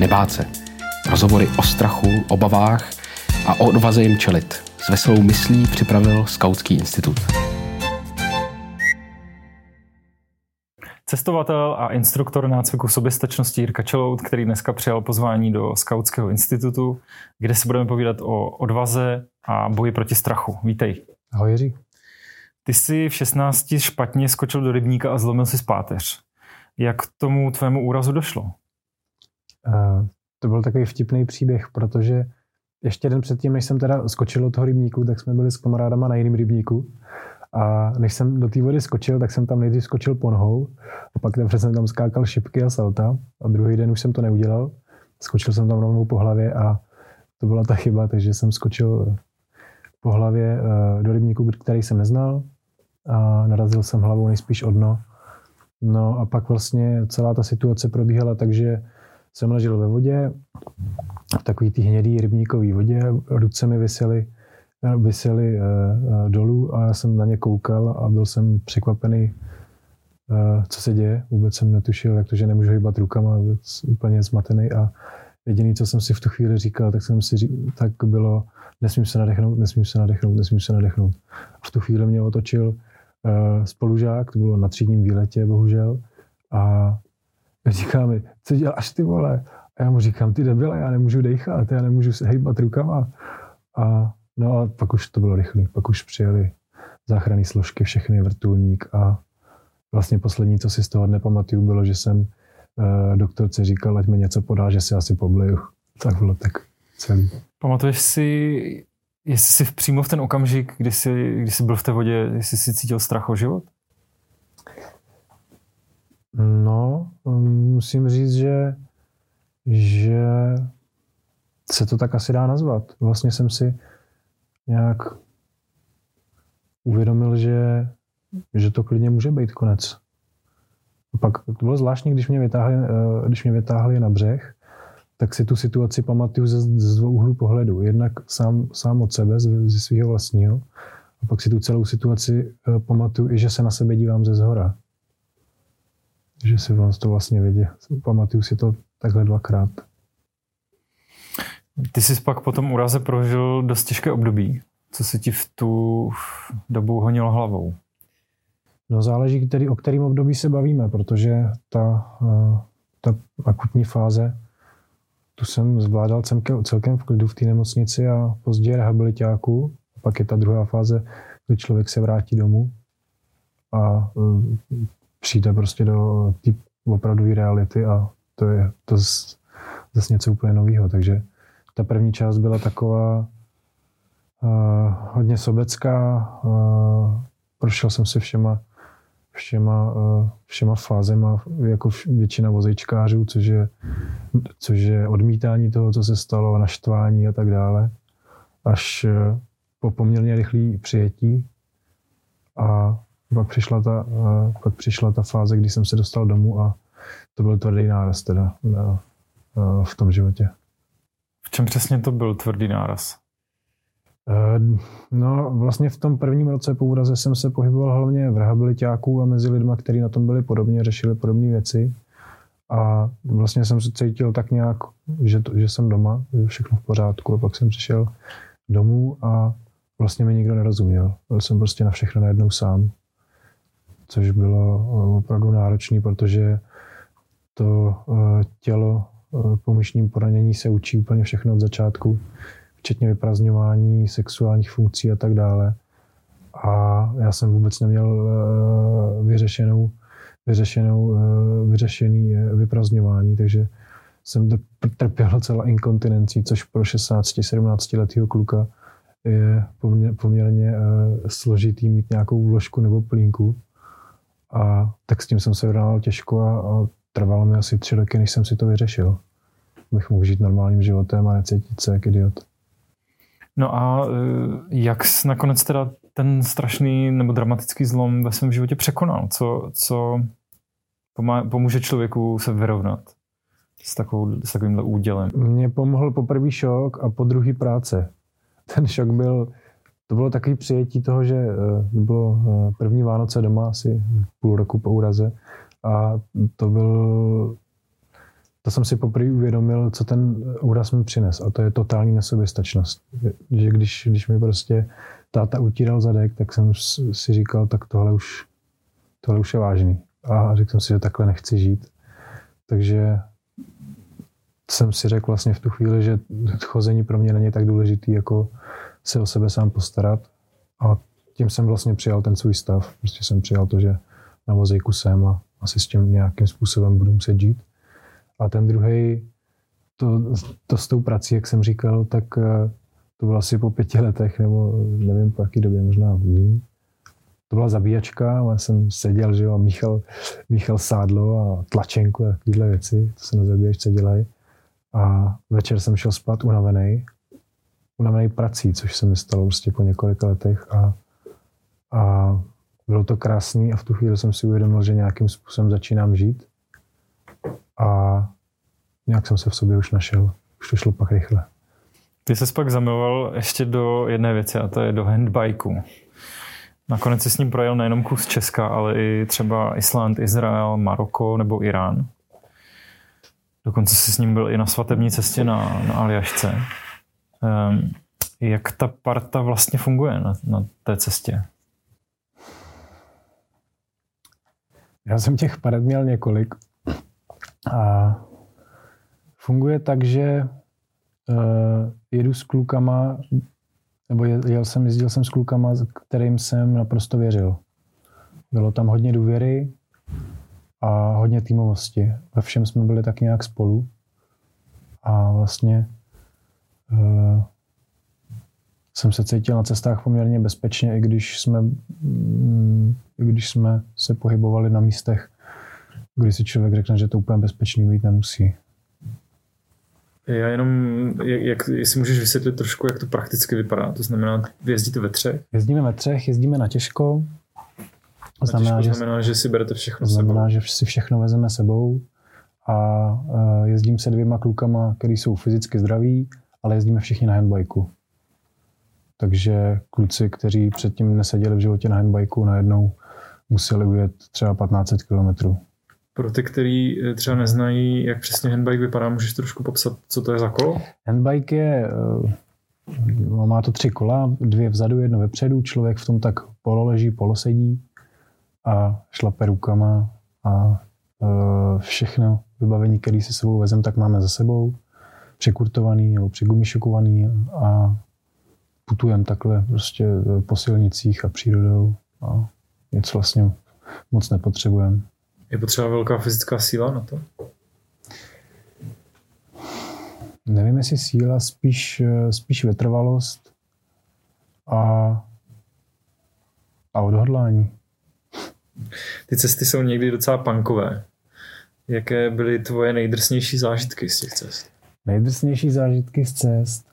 [0.00, 0.46] nebát se.
[1.10, 2.90] Rozhovory o strachu, obavách
[3.46, 4.54] a o odvaze jim čelit.
[4.78, 7.16] S veselou myslí připravil Skautský institut.
[11.06, 17.00] Cestovatel a instruktor nácviku soběstačnosti Jirka Čelout, který dneska přijal pozvání do Skautského institutu,
[17.38, 20.58] kde se budeme povídat o odvaze a boji proti strachu.
[20.64, 21.06] Vítej.
[21.32, 21.74] Ahoj Jiří.
[22.64, 26.20] Ty jsi v 16 špatně skočil do rybníka a zlomil si spáteř.
[26.78, 28.50] Jak k tomu tvému úrazu došlo?
[29.66, 30.06] Uh,
[30.38, 32.24] to byl takový vtipný příběh, protože
[32.82, 36.08] ještě den předtím, než jsem teda skočil do toho rybníku, tak jsme byli s kamarádama
[36.08, 36.86] na jiném rybníku.
[37.52, 40.68] A než jsem do té vody skočil, tak jsem tam nejdřív skočil ponhou
[41.14, 44.22] a pak teprve jsem tam skákal šipky a salta a druhý den už jsem to
[44.22, 44.70] neudělal.
[45.22, 46.80] Skočil jsem tam rovnou po hlavě a
[47.38, 49.16] to byla ta chyba, takže jsem skočil
[50.00, 52.42] po hlavě eh, do rybníku, který jsem neznal
[53.06, 54.98] a narazil jsem hlavou nejspíš o dno.
[55.82, 58.82] No a pak vlastně celá ta situace probíhala tak, že
[59.36, 60.32] jsem ležel ve vodě,
[61.40, 64.26] v takový té hnědý rybníkový vodě, ruce mi vysely,
[64.96, 69.34] vysely uh, dolů a já jsem na ně koukal a byl jsem překvapený,
[70.30, 71.24] uh, co se děje.
[71.30, 74.92] Vůbec jsem netušil, jak to, že nemůžu hýbat rukama, vůbec úplně zmatený a
[75.46, 78.44] jediný, co jsem si v tu chvíli říkal, tak jsem si říkal, tak bylo,
[78.80, 81.12] nesmím se nadechnout, nesmím se nadechnout, nesmím se nadechnout.
[81.62, 82.74] A v tu chvíli mě otočil
[83.64, 86.00] spolužák, to bylo na třídním výletě, bohužel,
[86.50, 86.98] a
[87.72, 89.44] říká mi, co děláš ty vole?
[89.76, 93.08] A já mu říkám, ty debile, já nemůžu dechat, já nemůžu se hejbat rukama.
[93.76, 96.52] A no a pak už to bylo rychlé, pak už přijeli
[97.08, 99.20] záchranné složky, všechny vrtulník a
[99.92, 104.18] vlastně poslední, co si z toho nepamatuju, bylo, že jsem uh, doktorce říkal, ať mi
[104.18, 105.58] něco podá, že si asi pobleju.
[106.02, 106.52] Tak bylo tak
[106.98, 107.30] celý.
[107.58, 108.86] Pamatuješ si,
[109.24, 112.56] jestli jsi přímo v ten okamžik, kdy jsi, kdy jsi byl v té vodě, jestli
[112.56, 113.64] jsi cítil strach o život?
[116.34, 118.76] No, musím říct, že,
[119.66, 120.24] že
[121.72, 122.92] se to tak asi dá nazvat.
[123.00, 123.78] Vlastně jsem si
[124.66, 124.96] nějak
[126.84, 127.88] uvědomil, že,
[128.54, 129.98] že to klidně může být konec.
[131.14, 134.54] A pak to bylo zvláštní, když mě vytáhli, eh, když mě vytáhli na břeh,
[135.16, 137.82] tak si tu situaci pamatuju ze, ze dvou úhlů pohledu.
[137.82, 140.62] Jednak sám, sám od sebe, ze, ze svého vlastního,
[141.22, 144.34] a pak si tu celou situaci eh, pamatuju i, že se na sebe dívám ze
[144.34, 144.76] zhora
[146.44, 147.66] že si vás to vlastně vidí.
[148.04, 149.70] Pamatuju si to takhle dvakrát.
[151.92, 154.60] Ty jsi pak po tom úraze prožil dost těžké období.
[154.92, 156.10] Co se ti v tu
[156.70, 157.74] dobu honilo hlavou?
[158.90, 162.58] No záleží, který, o kterém období se bavíme, protože ta, eh,
[163.00, 164.38] ta akutní fáze,
[165.34, 169.74] tu jsem zvládal celkem, celkem v klidu v té nemocnici a později rehabilitáku.
[170.02, 171.04] Pak je ta druhá fáze,
[171.46, 172.72] kdy člověk se vrátí domů
[173.72, 174.86] a eh,
[175.20, 176.50] přijde prostě do té
[176.84, 178.96] opravdové reality a to je to
[179.94, 180.88] zase něco úplně nového.
[180.88, 181.22] Takže
[181.74, 183.28] ta první část byla taková
[184.42, 184.48] uh,
[185.12, 186.28] hodně sobecká.
[186.44, 187.22] Uh,
[187.58, 188.60] prošel jsem si všema,
[189.30, 193.68] všema, uh, všema fázema, jako většina vozejčkářů, což je,
[194.58, 197.90] což je odmítání toho, co se stalo, naštvání a tak dále,
[198.64, 199.38] až uh,
[199.80, 201.46] po poměrně rychlé přijetí.
[202.56, 203.00] A
[203.34, 206.74] pak přišla ta, uh, pak přišla ta fáze, kdy jsem se dostal domů a
[207.34, 208.96] to byl tvrdý náraz teda uh,
[209.54, 210.48] uh, v tom životě.
[211.46, 213.18] V čem přesně to byl tvrdý náraz?
[215.10, 219.24] No, vlastně v tom prvním roce po úraze jsem se pohyboval hlavně v rehabilitáků a
[219.24, 221.94] mezi lidmi, kteří na tom byli podobně, řešili podobné věci.
[222.70, 224.76] A vlastně jsem se cítil tak nějak,
[225.22, 227.34] že, to, že jsem doma, že všechno v pořádku.
[227.34, 228.06] A pak jsem přišel
[228.68, 229.54] domů a
[229.98, 231.14] vlastně mi nikdo nerozuměl.
[231.28, 232.90] Byl jsem prostě na všechno najednou sám
[234.10, 236.58] což bylo eh, opravdu náročné, protože
[237.54, 242.18] to eh, tělo eh, po myšním poranění se učí úplně všechno od začátku,
[242.76, 245.74] včetně vyprazňování sexuálních funkcí a tak dále.
[246.54, 248.28] A já jsem vůbec neměl
[249.22, 249.90] vyřešenou,
[250.46, 251.18] vyřešenou,
[251.70, 253.68] vyřešený vyprazňování, takže
[254.24, 254.48] jsem
[254.96, 258.66] trpěl celá inkontinencí, což pro 16-17 letého kluka
[259.24, 259.64] je
[260.20, 260.74] poměrně
[261.26, 263.56] složitý mít nějakou vložku nebo plínku.
[264.52, 268.18] A tak s tím jsem se vyrovnal těžko a, a trvalo mi asi tři roky,
[268.18, 269.18] než jsem si to vyřešil.
[269.92, 272.34] Abych mohl žít normálním životem a necítit se jak idiot.
[273.56, 274.10] No a e,
[274.70, 279.28] jak jsi nakonec teda ten strašný nebo dramatický zlom ve svém životě překonal?
[279.30, 280.20] Co, co
[281.50, 283.00] pomůže člověku se vyrovnat
[283.82, 285.30] s, takovou, s takovýmhle údělem?
[285.36, 288.12] Mně pomohl po první šok a po druhý práce.
[288.74, 289.48] Ten šok byl
[290.10, 291.54] to bylo takový přijetí toho, že eh,
[291.92, 294.02] bylo eh, první Vánoce doma asi
[294.40, 295.32] půl roku po úraze
[295.82, 296.20] a
[296.56, 297.56] to byl
[298.62, 301.40] to jsem si poprvé uvědomil, co ten úraz mi přines.
[301.40, 303.02] A to je totální nesoběstačnost.
[303.50, 304.90] Že když, když mi prostě
[305.30, 306.72] táta utíral zadek, tak jsem
[307.12, 308.46] si říkal, tak tohle už,
[309.20, 309.98] tohle už je vážný.
[310.24, 311.86] A řekl jsem si, že takhle nechci žít.
[312.66, 313.18] Takže
[314.70, 316.18] jsem si řekl vlastně v tu chvíli, že
[316.64, 318.48] chození pro mě není tak důležitý, jako
[319.04, 320.30] se o sebe sám postarat.
[320.80, 320.98] A
[321.32, 322.96] tím jsem vlastně přijal ten svůj stav.
[322.98, 323.96] Prostě jsem přijal to, že
[324.48, 327.62] na vozejku jsem a asi s tím nějakým způsobem budu muset žít.
[328.38, 329.28] A ten druhý,
[329.96, 330.34] to,
[330.66, 332.70] to s tou prací, jak jsem říkal, tak eh,
[333.16, 336.60] to bylo asi po pěti letech, nebo nevím po jaký době, možná v
[337.48, 340.02] To byla zabíjačka, já jsem seděl, že jo, a míchal,
[340.48, 344.26] míchal sádlo a tlačenku a takovéhle věci, to se na zabíjačce dělají.
[344.92, 347.04] A večer jsem šel spát unavený,
[348.00, 350.92] unavený prací, což se mi stalo prostě po několika letech a,
[351.92, 352.32] a
[352.88, 356.44] bylo to krásný a v tu chvíli jsem si uvědomil, že nějakým způsobem začínám žít
[357.78, 358.28] a
[359.06, 360.30] nějak jsem se v sobě už našel.
[360.60, 361.44] Už to šlo pak rychle.
[362.24, 365.82] Ty se pak zamiloval ještě do jedné věci a to je do handbajku.
[366.88, 371.64] Nakonec si s ním projel nejenom kus Česka, ale i třeba Island, Izrael, Maroko nebo
[371.64, 372.06] Irán.
[373.64, 376.54] Dokonce si s ním byl i na svatební cestě na, na Aljašce.
[377.42, 377.90] Um,
[378.40, 381.44] jak ta parta vlastně funguje na, na té cestě?
[385.06, 386.54] Já jsem těch paret měl několik.
[387.72, 388.16] A
[389.36, 390.48] funguje tak, že
[391.28, 391.36] uh,
[392.10, 393.18] jedu s klukama,
[394.08, 395.74] nebo jel jsem, jezdil jsem s klukama,
[396.06, 397.56] kterým jsem naprosto věřil.
[398.52, 399.72] Bylo tam hodně důvěry
[400.80, 402.12] a hodně týmovosti.
[402.34, 403.88] Ve všem jsme byli tak nějak spolu.
[405.02, 405.88] A vlastně
[408.94, 411.60] jsem se cítil na cestách poměrně bezpečně, i když jsme,
[412.00, 415.28] mm, i když jsme se pohybovali na místech,
[416.16, 418.54] kdy si člověk řekne, že to úplně bezpečný být nemusí.
[420.26, 420.68] Já jenom,
[421.24, 423.92] jak, jak, jestli můžeš vysvětlit trošku, jak to prakticky vypadá.
[423.92, 425.40] To znamená, jezdíte ve třech?
[425.52, 427.24] Jezdíme ve třech, jezdíme na těžko.
[428.38, 430.60] To znamená, těžko že, znamená, že si berete všechno znamená, sebou.
[430.60, 432.00] že si všechno vezeme sebou
[432.66, 436.28] a uh, jezdím se dvěma klukama, který jsou fyzicky zdraví,
[436.62, 437.90] ale jezdíme všichni na handbajku.
[439.16, 442.92] Takže kluci, kteří předtím neseděli v životě na handbajku, najednou
[443.50, 445.58] museli ujet třeba 1500 kilometrů.
[446.14, 450.32] Pro ty, kteří eh, třeba neznají, jak přesně handbike vypadá, můžeš trošku popsat, co to
[450.32, 450.80] je za kolo?
[451.06, 456.34] Handbike je, eh, má to tři kola, dvě vzadu, jedno vepředu, člověk v tom tak
[456.62, 457.82] pololeží, polosedí
[458.64, 460.10] a šlape rukama
[460.44, 460.82] a
[461.22, 464.74] eh, všechno vybavení, které si sebou vezem, tak máme za sebou,
[465.40, 467.96] přikurtovaný nebo přigumišokovaný a
[468.84, 470.06] putujeme takhle prostě
[470.46, 472.48] po silnicích a přírodou a
[472.92, 473.50] nic vlastně
[474.12, 475.00] moc nepotřebujeme.
[475.50, 477.20] Je potřeba velká fyzická síla na to?
[480.46, 483.52] Nevím, jestli síla, spíš, spíš vytrvalost
[484.66, 484.80] a,
[486.94, 487.70] a odhodlání.
[489.26, 491.04] Ty cesty jsou někdy docela punkové.
[491.88, 494.79] Jaké byly tvoje nejdrsnější zážitky z těch cest?
[495.06, 496.86] Nejdrsnější zážitky z cest?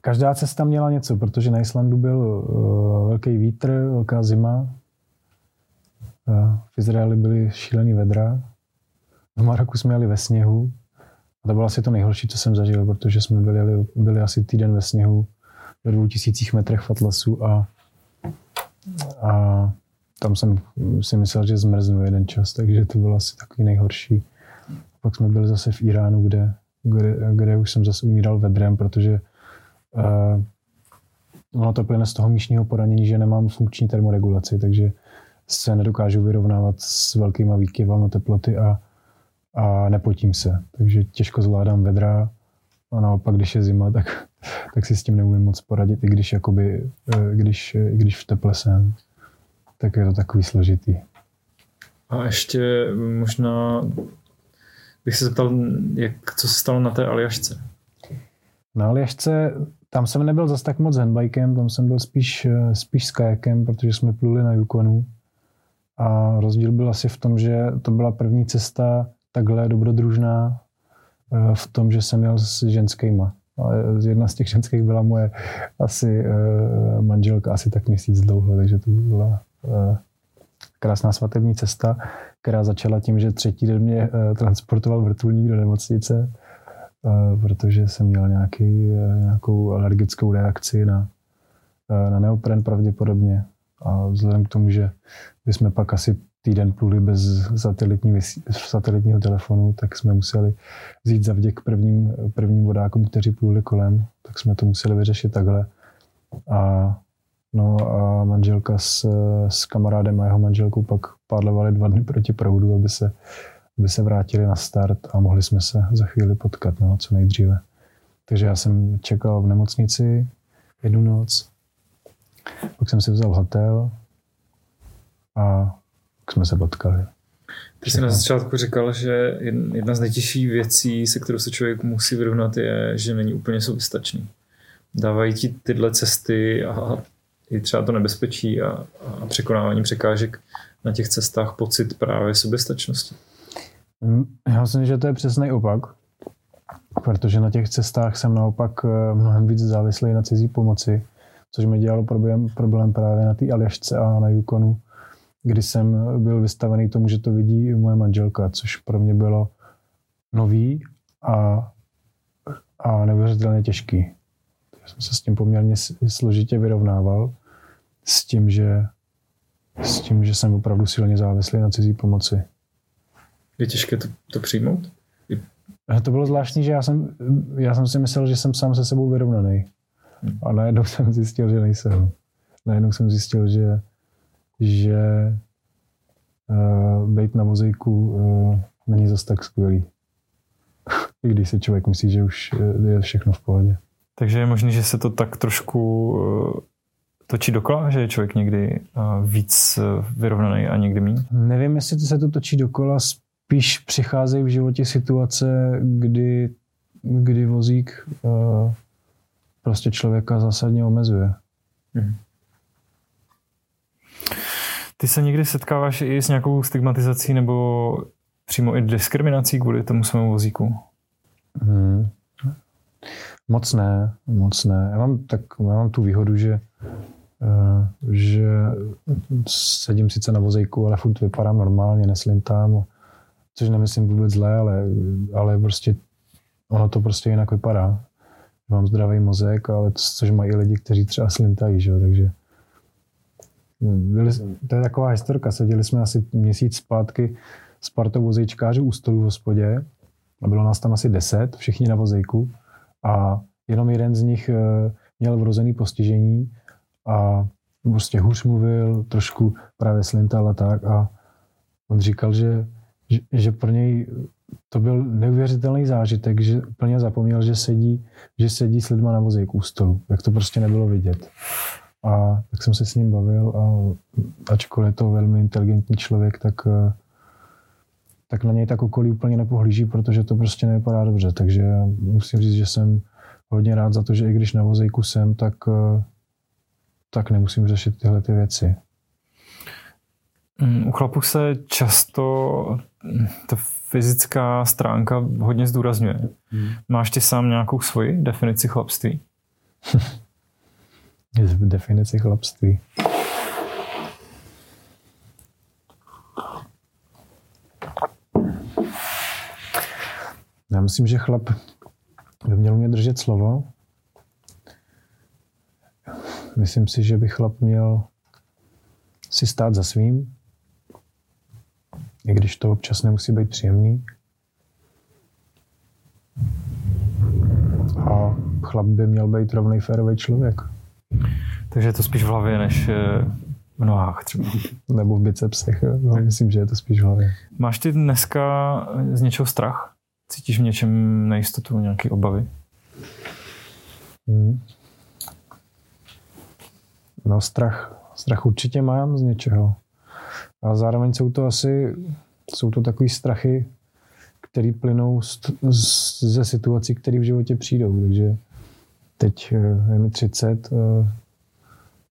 [0.00, 4.68] Každá cesta měla něco, protože na Islandu byl uh, velký vítr, velká zima,
[6.66, 8.42] v Izraeli byly šílený vedra,
[9.36, 10.72] v Maroku jsme jeli ve sněhu
[11.44, 14.72] a to bylo asi to nejhorší, co jsem zažil, protože jsme byli, byli asi týden
[14.72, 15.26] ve sněhu
[15.84, 17.68] ve dvou tisících metrech v Atlasu a,
[19.22, 19.72] a
[20.18, 20.58] tam jsem
[21.00, 24.24] si myslel, že zmrznu jeden čas, takže to bylo asi takový nejhorší.
[25.06, 29.20] Pak jsme byli zase v Iránu, kde, kde, kde už jsem zase umíral vedrem, protože
[29.90, 30.42] uh,
[31.62, 34.92] ono to plyne z toho míšního poranění, že nemám funkční termoregulaci, takže
[35.46, 38.80] se nedokážu vyrovnávat s velkýma výkyvama teploty a,
[39.54, 40.62] a nepotím se.
[40.76, 42.30] Takže těžko zvládám vedra
[42.92, 44.28] a naopak, když je zima, tak,
[44.74, 48.26] tak si s tím neumím moc poradit, i když, jakoby, eh, když, i když v
[48.26, 48.94] teple jsem,
[49.78, 50.96] tak je to takový složitý.
[52.08, 52.86] A ještě
[53.18, 53.82] možná
[55.06, 55.52] bych se zeptal,
[55.94, 57.60] jak, co se stalo na té Aljašce?
[58.74, 59.54] Na Aljašce
[59.90, 63.64] tam jsem nebyl zase tak moc handbikem, tam jsem byl spíš, eh, spíš s kajakem,
[63.64, 65.04] protože jsme pluli na Yukonu
[65.96, 70.60] a rozdíl byl asi v tom, že to byla první cesta takhle dobrodružná
[71.32, 73.32] eh, v tom, že jsem jel s ženskýma.
[74.06, 75.30] Jedna z těch ženských byla moje
[75.78, 79.40] asi eh, manželka, asi tak měsíc dlouho, takže to byla
[80.78, 81.96] krásná svatební cesta,
[82.42, 86.32] která začala tím, že třetí den mě transportoval vrtulník do nemocnice,
[87.40, 88.88] protože jsem měl nějaký,
[89.20, 91.08] nějakou alergickou reakci na,
[92.10, 93.44] na neopren pravděpodobně
[93.82, 94.90] A vzhledem k tomu, že
[95.46, 98.18] jsme pak asi týden pluli bez satelitní,
[98.50, 100.54] satelitního telefonu, tak jsme museli
[101.04, 105.66] vzít zavděk prvním, prvním vodákům, kteří pluli kolem, tak jsme to museli vyřešit takhle.
[106.50, 106.98] A,
[107.52, 109.06] no a manželka s,
[109.48, 113.12] s kamarádem a jeho manželkou pak pádlovali dva dny proti proudu, aby se,
[113.78, 117.58] aby se vrátili na start a mohli jsme se za chvíli potkat, no, co nejdříve.
[118.24, 120.28] Takže já jsem čekal v nemocnici
[120.82, 121.48] jednu noc,
[122.78, 123.90] pak jsem si vzal hotel
[125.36, 125.76] a
[126.30, 127.04] jsme se potkali.
[127.80, 129.38] Ty jsi na začátku říkal, že
[129.72, 134.28] jedna z nejtěžších věcí, se kterou se člověk musí vyrovnat, je, že není úplně soběstačný.
[134.94, 137.02] Dávají ti tyhle cesty a
[137.50, 138.86] i třeba to nebezpečí a,
[139.22, 140.40] a překonávání překážek
[140.84, 143.14] na těch cestách pocit právě soběstačnosti?
[144.00, 145.80] Mm, já myslím, že to je přesný opak,
[147.04, 151.06] protože na těch cestách jsem naopak eh, mnohem víc závislý na cizí pomoci,
[151.52, 154.80] což mi dělalo problém, problém právě na té Aljašce a na Yukonu,
[155.42, 159.48] kdy jsem byl vystavený tomu, že to vidí i moje manželka, což pro mě bylo
[160.32, 160.82] nový
[161.22, 161.68] a,
[162.78, 164.15] a neuvěřitelně těžký.
[164.86, 165.74] Já jsem se s tím poměrně
[166.08, 167.34] složitě vyrovnával
[168.04, 168.82] s tím, že,
[169.82, 172.42] s tím, že jsem opravdu silně závislý na cizí pomoci.
[173.58, 174.92] Je těžké to, to přijmout?
[176.02, 177.16] To bylo zvláštní, že já jsem,
[177.56, 179.64] já jsem si myslel, že jsem sám se sebou vyrovnaný.
[180.22, 180.38] Hmm.
[180.42, 182.10] A najednou jsem zjistil, že nejsem.
[182.66, 183.80] Najednou jsem zjistil, že
[184.60, 184.98] že
[186.46, 189.84] uh, být na vozejku uh, není zase tak skvělý.
[191.22, 192.50] I když si člověk myslí, že už
[192.86, 193.78] je všechno v pohodě.
[194.18, 196.52] Takže je možné, že se to tak trošku uh,
[197.26, 199.78] točí dokola, že je člověk někdy uh, víc
[200.16, 201.22] vyrovnaný a někdy méně?
[201.30, 206.50] Nevím, jestli to se to točí dokola, spíš přicházejí v životě situace, kdy,
[207.02, 208.72] kdy vozík uh,
[209.62, 211.34] prostě člověka zásadně omezuje.
[211.94, 212.14] Hmm.
[214.96, 217.96] Ty se někdy setkáváš i s nějakou stigmatizací nebo
[218.44, 220.76] přímo i diskriminací kvůli tomu svému vozíku?
[221.62, 222.08] Hmm.
[223.48, 224.88] Moc ne, moc ne.
[224.92, 226.60] Já mám, tak, já mám tu výhodu, že,
[227.42, 228.48] uh, že
[229.48, 232.84] sedím sice na vozejku, ale furt vypadám normálně, neslintám,
[233.54, 234.84] což nemyslím vůbec zlé, ale,
[235.34, 235.96] ale prostě
[236.68, 238.00] ono to prostě jinak vypadá.
[238.68, 242.00] Mám zdravý mozek, ale což mají lidi, kteří třeba slintají, že?
[242.00, 242.30] takže
[243.80, 244.30] byli,
[244.68, 245.52] to je taková historka.
[245.52, 247.36] Seděli jsme asi měsíc zpátky
[247.80, 249.84] s partou vozejčkářů u stolu v hospodě
[250.42, 252.50] a bylo nás tam asi deset, všichni na vozejku
[253.06, 256.52] a jenom jeden z nich eh, měl vrozený postižení
[257.06, 257.46] a
[257.82, 261.08] prostě hůř mluvil, trošku právě slintal a tak a
[261.88, 262.66] on říkal, že,
[263.10, 264.06] že, že pro něj
[264.68, 268.06] to byl neuvěřitelný zážitek, že úplně zapomněl, že sedí,
[268.38, 271.30] že sedí s lidma na vozejku u stolu, jak to prostě nebylo vidět.
[272.04, 273.62] A tak jsem se s ním bavil a
[274.52, 276.92] ačkoliv je to velmi inteligentní člověk, tak, eh,
[278.28, 281.32] tak na něj tak okolí úplně nepohlíží, protože to prostě nevypadá dobře.
[281.32, 281.64] Takže
[281.98, 283.00] musím říct, že jsem
[283.48, 286.02] hodně rád za to, že i když na vozejku jsem, tak, eh,
[287.10, 288.76] tak nemusím řešit tyhle ty věci.
[290.60, 292.78] Mm, u chlapů se často
[293.48, 293.56] ta
[293.90, 296.20] fyzická stránka hodně zdůrazňuje.
[296.46, 296.68] Hmm.
[296.88, 299.20] Máš ty sám nějakou svoji definici chlapství?
[301.58, 302.78] definici chlapství.
[310.86, 311.50] Myslím, že chlap
[312.48, 313.64] by měl mě držet slovo.
[316.56, 318.04] Myslím si, že by chlap měl
[319.30, 320.34] si stát za svým,
[322.24, 324.04] i když to občas nemusí být příjemný.
[327.98, 330.60] A chlap by měl být rovný férový člověk.
[331.68, 332.94] Takže je to spíš v hlavě než eh,
[333.78, 334.44] v nohách třeba.
[334.92, 335.82] Nebo v bicepsech.
[335.82, 337.34] No, myslím, že je to spíš v hlavě.
[337.58, 339.95] Máš ty dneska z něčeho strach?
[340.28, 342.48] Cítíš v něčem nejistotu, nějaké obavy?
[344.28, 344.60] Hmm.
[347.24, 349.74] No strach, strach určitě mám z něčeho.
[350.62, 351.96] A zároveň jsou to asi,
[352.54, 353.66] jsou to takové strachy,
[354.40, 355.40] které plynou z,
[355.70, 358.00] z, ze situací, které v životě přijdou.
[358.00, 358.36] Takže
[359.16, 360.76] teď eh, je mi 30, eh,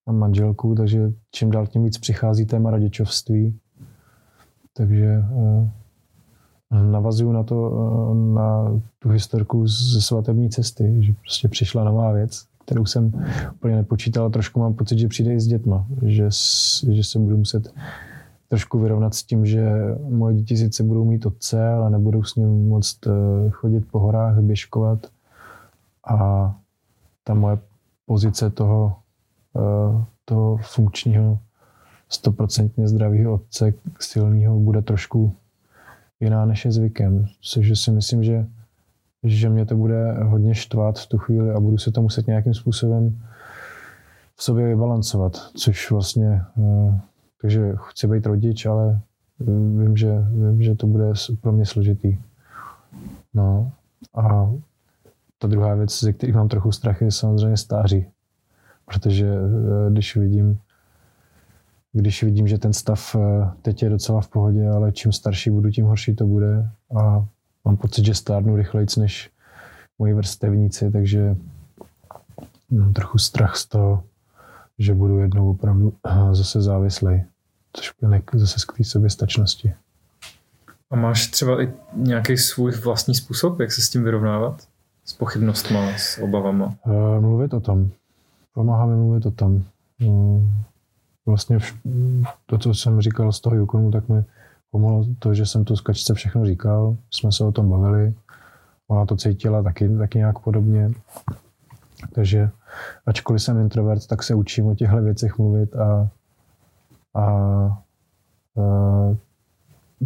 [0.05, 3.60] mám manželku, takže čím dál tím víc přichází téma rodičovství.
[4.74, 5.72] Takže eh,
[6.72, 7.69] navazuju na to,
[8.13, 13.12] na tu historku ze svatební cesty, že prostě přišla nová věc, kterou jsem
[13.53, 14.29] úplně nepočítal.
[14.29, 16.29] Trošku mám pocit, že přijde i s dětma, že,
[16.91, 17.74] že se budu muset
[18.48, 19.72] trošku vyrovnat s tím, že
[20.10, 23.07] moje děti sice budou mít otce, ale nebudou s ním moct
[23.50, 25.07] chodit po horách, běžkovat.
[26.07, 26.55] A
[27.24, 27.57] ta moje
[28.05, 28.95] pozice toho,
[29.55, 31.39] eh, toho funkčního
[32.10, 35.34] stoprocentně zdravého otce, silného, bude trošku
[36.19, 37.25] jiná než je zvykem.
[37.41, 38.45] Což si myslím, že,
[39.24, 42.53] že mě to bude hodně štvat v tu chvíli a budu se to muset nějakým
[42.53, 43.22] způsobem
[44.36, 47.00] v sobě vybalancovat, což vlastně, eh,
[47.41, 49.01] takže chci být rodič, ale
[49.39, 52.17] vím, že, vím, že to bude pro mě složitý.
[53.34, 53.72] No
[54.15, 54.51] a
[55.38, 58.05] ta druhá věc, ze kterých mám trochu strach, je samozřejmě stáří.
[58.86, 60.60] Protože eh, když vidím,
[61.98, 65.70] když vidím, že ten stav eh, teď je docela v pohodě, ale čím starší budu,
[65.70, 66.70] tím horší to bude.
[66.98, 67.25] A
[67.66, 69.30] mám pocit, že stárnu rychleji než
[70.00, 71.36] moji vrstevníci, takže
[72.72, 74.04] mám trochu strach z toho,
[74.80, 77.24] že budu jednou opravdu eh, zase závislý.
[77.74, 79.74] Což je zase z té soběstačnosti.
[80.92, 84.68] A máš třeba i nějaký svůj vlastní způsob, jak se s tím vyrovnávat?
[85.06, 86.75] S pochybnostma, s obavama?
[86.86, 87.90] Uh, mluvit o tom.
[88.54, 89.64] Pomáhá mi mluvit o tom.
[91.25, 94.24] Vlastně vš- to, co jsem říkal z toho Yukonu, tak mi
[94.72, 98.13] pomohlo to, že jsem tu skačce všechno říkal, jsme se o tom bavili.
[98.88, 100.91] Ona to cítila taky, taky nějak podobně.
[102.13, 102.50] Takže
[103.05, 106.10] ačkoliv jsem introvert, tak se učím o těchto věcech mluvit a,
[107.13, 107.82] a, a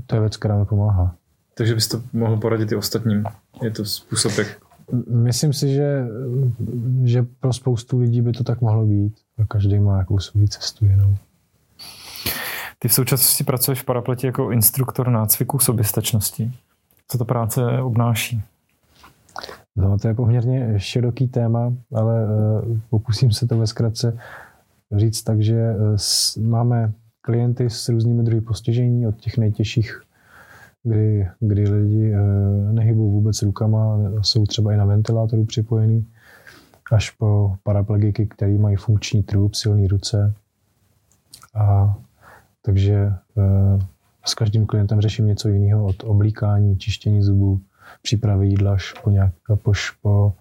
[0.06, 1.16] to je věc, která mi pomáhá.
[1.54, 3.24] Takže bys to mohl poradit i ostatním.
[3.62, 4.48] Je to způsob, jak...
[5.10, 6.08] Myslím si, že,
[7.04, 9.20] že pro spoustu lidí by to tak mohlo být.
[9.42, 11.16] A každý má jakou svou cestu jinou.
[12.80, 16.52] Ty v současnosti pracuješ v Parapletě jako instruktor nácviku soběstačnosti.
[17.08, 18.42] Co ta práce obnáší?
[19.76, 24.18] No, to je poměrně široký téma, ale uh, pokusím se to ve zkratce
[24.96, 30.02] říct tak, že uh, máme klienty s různými druhy postižení, od těch nejtěžších,
[30.84, 36.08] kdy, kdy lidi uh, nehybou vůbec rukama, jsou třeba i na ventilátoru připojený,
[36.92, 40.34] až po paraplegiky, který mají funkční trup, silné ruce.
[41.56, 41.98] A
[42.62, 43.82] takže uh,
[44.26, 47.62] s každým klientem řeším něco jiného, od oblíkání, čištění zubů,
[48.02, 50.34] přípravy jídla až po, nějak, po, po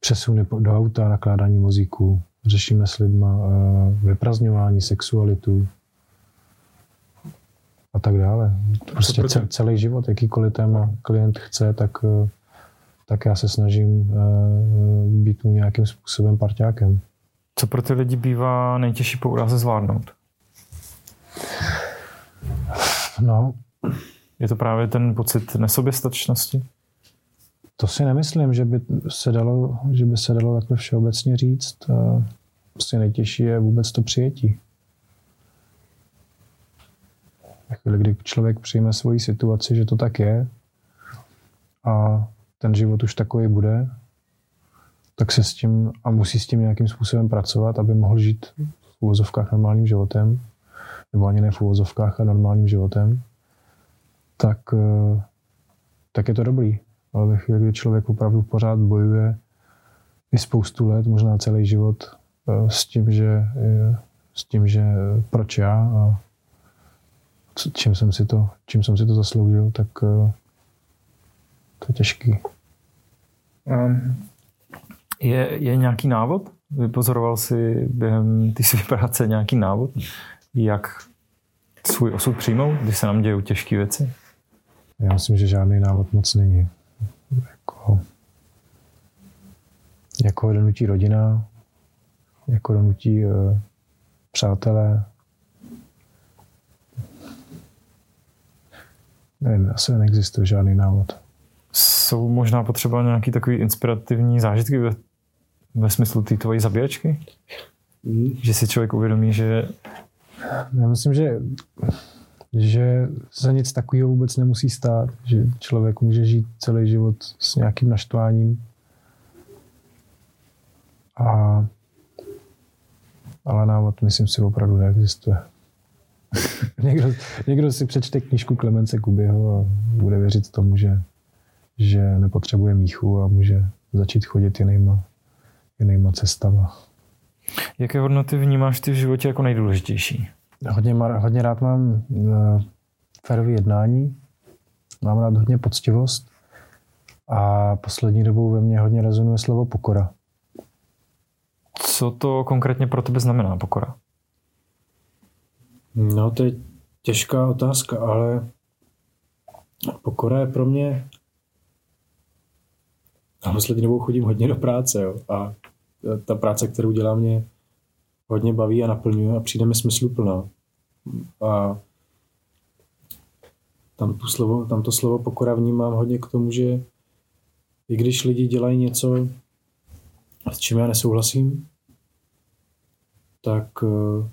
[0.00, 2.22] přesuny do auta, nakládání vozíků.
[2.46, 3.44] Řešíme s lidma uh,
[4.02, 5.68] vyprazňování, sexualitu
[7.92, 8.52] a tak dále.
[8.92, 12.28] Prostě cel, celý život, jakýkoliv téma klient chce, tak, uh,
[13.08, 14.16] tak já se snažím uh,
[15.06, 17.00] být mu nějakým způsobem parťákem.
[17.54, 20.10] Co pro ty lidi bývá nejtěžší po úraze zvládnout?
[23.20, 23.54] No,
[24.38, 26.64] je to právě ten pocit nesoběstačnosti?
[27.76, 31.78] To si nemyslím, že by se dalo, že by se dalo takhle všeobecně říct.
[32.72, 34.58] Prostě nejtěžší je vůbec to přijetí.
[37.70, 40.48] V chvíli, kdy člověk přijme svoji situaci, že to tak je
[41.84, 42.26] a
[42.58, 43.88] ten život už takový bude,
[45.14, 48.46] tak se s tím a musí s tím nějakým způsobem pracovat, aby mohl žít
[48.82, 50.40] v úvozovkách normálním životem,
[51.12, 53.22] nebo ani ne v úvozovkách a normálním životem,
[54.36, 55.22] tak, eh,
[56.12, 56.78] tak je to dobrý.
[57.12, 59.38] Ale ve chvíli, kdy člověk opravdu pořád bojuje
[60.32, 62.04] i spoustu let, možná celý život
[62.48, 63.44] eh, s tím, že,
[64.34, 64.84] s tím, že
[65.30, 66.20] proč já a
[67.72, 70.32] čím jsem si to, čím jsem si to zasloužil, tak eh,
[71.78, 72.38] to je těžký.
[73.64, 74.16] Um,
[75.20, 76.52] je, je nějaký návod?
[76.70, 79.90] Vypozoroval jsi během té své práce nějaký návod,
[80.54, 81.08] jak
[81.86, 84.12] svůj osud přijmout, když se nám dějou těžké věci?
[84.98, 86.68] Já myslím, že žádný návod moc není.
[87.50, 88.00] Jako,
[90.24, 91.46] jako donutí rodina,
[92.48, 93.58] jako donutí uh,
[94.32, 95.04] přátelé.
[99.40, 101.27] Nevím, asi neexistuje žádný návod.
[101.78, 104.90] Jsou možná potřeba nějaký takový inspirativní zážitky ve,
[105.74, 107.20] ve smyslu té tvojí zabíjačky?
[108.02, 108.30] Mm.
[108.42, 109.68] Že si člověk uvědomí, že...
[110.80, 111.40] Já myslím, že
[112.52, 113.08] že
[113.40, 118.62] za nic takového vůbec nemusí stát, že člověk může žít celý život s nějakým naštváním.
[121.16, 121.66] A,
[123.44, 125.36] ale návod, myslím si, opravdu neexistuje.
[126.82, 127.12] někdo,
[127.46, 129.64] někdo si přečte knížku Klemence Kubyho a
[129.96, 131.02] bude věřit tomu, že,
[131.78, 135.04] že nepotřebuje míchu a může začít chodit jinýma,
[135.78, 136.76] jinýma cestama.
[137.78, 140.28] Jaké hodnoty vnímáš ty v životě jako nejdůležitější?
[140.70, 142.62] Hodně, hodně rád mám uh,
[143.26, 144.16] férové jednání,
[145.02, 146.30] mám rád hodně poctivost
[147.28, 150.10] a poslední dobou ve mně hodně rezonuje slovo pokora.
[151.78, 153.94] Co to konkrétně pro tebe znamená pokora?
[155.94, 156.52] No, to je
[157.02, 158.48] těžká otázka, ale
[160.02, 161.08] pokora je pro mě...
[163.42, 165.16] A poslední dobou chodím hodně do práce, jo.
[165.28, 165.54] A
[166.24, 167.48] ta práce, kterou dělám, mě
[168.28, 170.48] hodně baví a naplňuje a přijde mi smysluplná.
[171.40, 171.80] A
[173.96, 176.84] tam, tu slovo, tam to slovo pokora vnímám hodně k tomu, že
[177.88, 179.28] i když lidi dělají něco,
[180.52, 181.68] s čím já nesouhlasím,
[183.40, 184.28] tak, eh,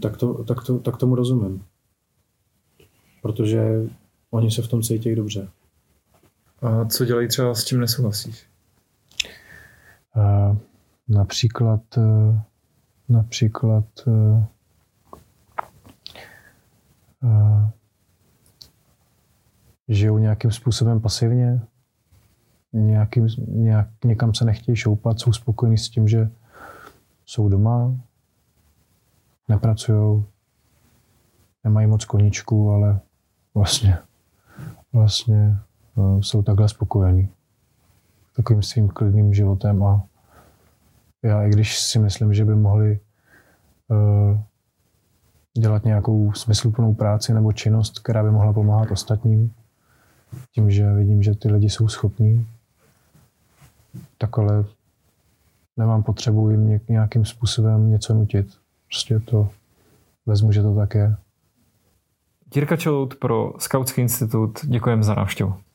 [0.00, 1.64] tak, to, tak, to, tak tomu rozumím.
[3.22, 3.90] Protože
[4.30, 5.48] oni se v tom cítí dobře.
[6.64, 8.46] A co dělají třeba s čím nesouhlasíš?
[10.16, 10.56] Uh,
[11.08, 12.38] například uh,
[13.08, 14.44] například uh,
[17.22, 17.68] uh,
[19.88, 21.60] žijou nějakým způsobem pasivně,
[22.72, 26.30] nějakým, nějak, někam se nechtějí šoupat, jsou spokojení s tím, že
[27.26, 27.96] jsou doma,
[29.48, 30.24] nepracují,
[31.64, 33.00] nemají moc koníčků, ale
[33.54, 33.98] vlastně,
[34.92, 35.58] vlastně
[36.20, 37.28] jsou takhle spokojení
[38.36, 40.02] takovým svým klidným životem a
[41.22, 43.00] já i když si myslím, že by mohli
[43.88, 44.38] uh,
[45.58, 49.52] dělat nějakou smysluplnou práci nebo činnost, která by mohla pomáhat ostatním,
[50.52, 52.46] tím, že vidím, že ty lidi jsou schopní,
[54.18, 54.64] tak ale
[55.76, 58.46] nemám potřebu jim nějakým způsobem něco nutit.
[58.88, 59.48] Prostě to
[60.26, 61.16] vezmu, že to tak je.
[62.54, 65.54] Jirka Čelout pro Skautský institut, děkujeme za návštěvu.